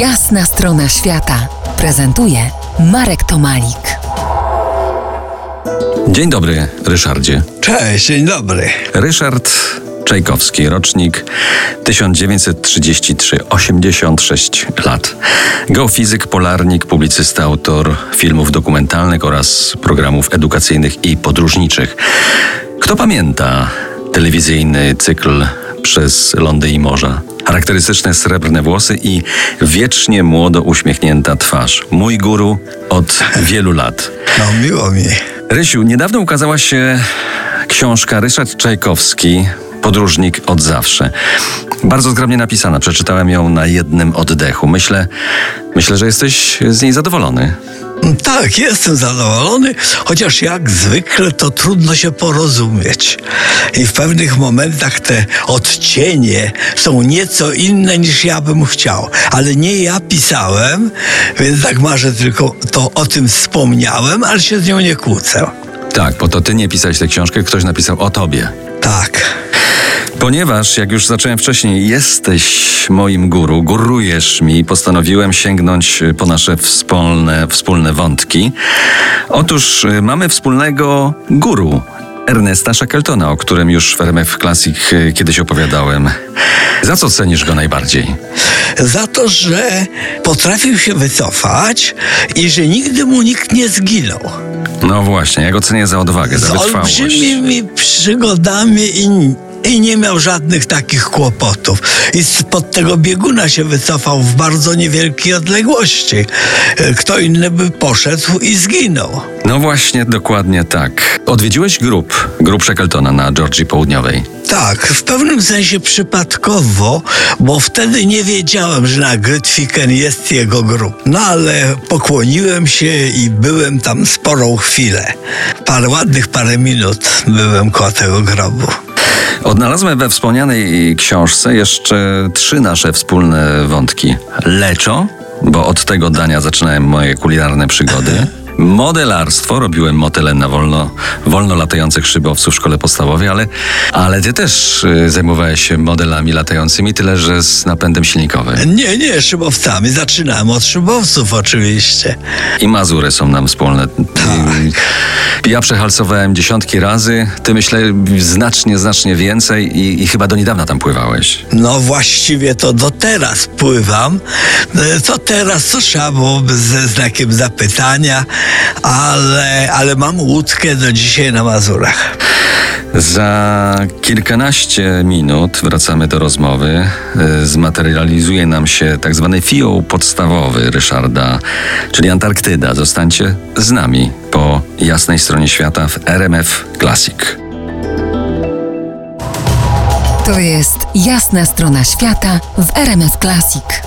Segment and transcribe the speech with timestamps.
[0.00, 2.50] Jasna strona świata prezentuje
[2.92, 3.98] Marek Tomalik.
[6.08, 7.42] Dzień dobry, Ryszardzie.
[7.60, 8.68] Cześć, dzień dobry.
[8.94, 9.50] Ryszard
[10.04, 11.24] Czajkowski, rocznik
[11.84, 15.16] 1933, 86 lat.
[15.68, 21.96] Geofizyk, polarnik, publicysta, autor filmów dokumentalnych oraz programów edukacyjnych i podróżniczych.
[22.80, 23.70] Kto pamięta
[24.12, 25.46] telewizyjny cykl
[25.82, 27.20] przez lądy i morza?
[27.46, 29.22] Charakterystyczne srebrne włosy i
[29.62, 31.86] wiecznie młodo uśmiechnięta twarz.
[31.90, 34.10] Mój guru od wielu lat.
[34.38, 35.04] No miło mi.
[35.50, 36.98] Rysiu, niedawno ukazała się
[37.68, 39.46] książka Ryszard Czajkowski,
[39.82, 41.10] Podróżnik od zawsze.
[41.84, 44.66] Bardzo zgrabnie napisana, przeczytałem ją na jednym oddechu.
[44.66, 45.08] Myślę,
[45.74, 47.54] myślę, że jesteś z niej zadowolony.
[48.24, 53.18] Tak, jestem zadowolony, chociaż jak zwykle to trudno się porozumieć.
[53.74, 59.08] I w pewnych momentach te odcienie są nieco inne niż ja bym chciał.
[59.30, 60.90] Ale nie ja pisałem,
[61.40, 65.50] więc tak marzę tylko to o tym wspomniałem, ale się z nią nie kłócę.
[65.92, 68.48] Tak, bo to ty nie pisałeś tę książkę, ktoś napisał o tobie.
[68.80, 69.45] Tak.
[70.18, 77.46] Ponieważ, jak już zacząłem wcześniej, jesteś moim guru, gurujesz mi, postanowiłem sięgnąć po nasze wspólne,
[77.50, 78.52] wspólne wątki.
[79.28, 81.82] Otóż y, mamy wspólnego guru,
[82.26, 86.10] Ernesta Shackletona, o którym już w RMF Classic y, kiedyś opowiadałem.
[86.82, 88.14] Za co cenisz go najbardziej?
[88.78, 89.86] Za to, że
[90.24, 91.94] potrafił się wycofać
[92.34, 94.20] i że nigdy mu nikt nie zginął.
[94.82, 97.00] No właśnie, ja go cenię za odwagę, za Z wytrwałość.
[97.00, 99.34] olbrzymimi przygodami i,
[99.66, 101.82] i nie miał żadnych takich kłopotów.
[102.14, 106.16] I spod tego bieguna się wycofał w bardzo niewielkiej odległości.
[106.76, 109.20] E, Kto inny by poszedł i zginął.
[109.44, 111.20] No właśnie, dokładnie tak.
[111.26, 114.22] Odwiedziłeś grup, grup Shackletona na Georgii Południowej.
[114.48, 117.02] Tak, w pewnym sensie przypadkowo,
[117.40, 121.02] bo wtedy nie wiedziałem, że na Grytwiken jest jego grup.
[121.06, 125.12] No ale pokłoniłem się i byłem tam sporą chwilę.
[125.66, 128.66] Parę ładnych parę minut byłem koło tego grobu.
[129.44, 134.16] Odnalazłem we wspomnianej książce jeszcze trzy nasze wspólne wątki.
[134.44, 135.06] Leczo,
[135.42, 138.26] bo od tego dania zaczynałem moje kulinarne przygody.
[138.58, 140.90] Modelarstwo, robiłem motele na wolno,
[141.26, 143.46] wolno latających szybowców w szkole podstawowej, ale,
[143.92, 148.74] ale ty też y, zajmowałeś się modelami latającymi, tyle że z napędem silnikowym.
[148.74, 149.90] Nie, nie, szybowcami.
[149.90, 152.16] Zaczynałem od szybowców oczywiście.
[152.60, 153.86] I Mazury są nam wspólne.
[155.46, 157.80] Ja przehalsowałem dziesiątki razy, ty myślę
[158.18, 161.46] znacznie, znacznie więcej i, i chyba do niedawna tam pływałeś.
[161.52, 164.20] No właściwie to do teraz pływam.
[164.96, 168.24] E, To teraz to trzeba byłoby ze znakiem zapytania,
[168.82, 172.16] ale, ale mam łódkę do dzisiaj na Mazurach.
[172.94, 176.86] Za kilkanaście minut wracamy do rozmowy.
[177.42, 181.38] Y, Zmaterializuje nam się tak zwany fioł podstawowy Ryszarda,
[181.92, 182.74] czyli Antarktyda.
[182.74, 184.10] Zostańcie z nami
[184.46, 187.16] po jasnej stronie świata w RMF Classic.
[190.24, 193.82] To jest Jasna strona świata w RMS Classic.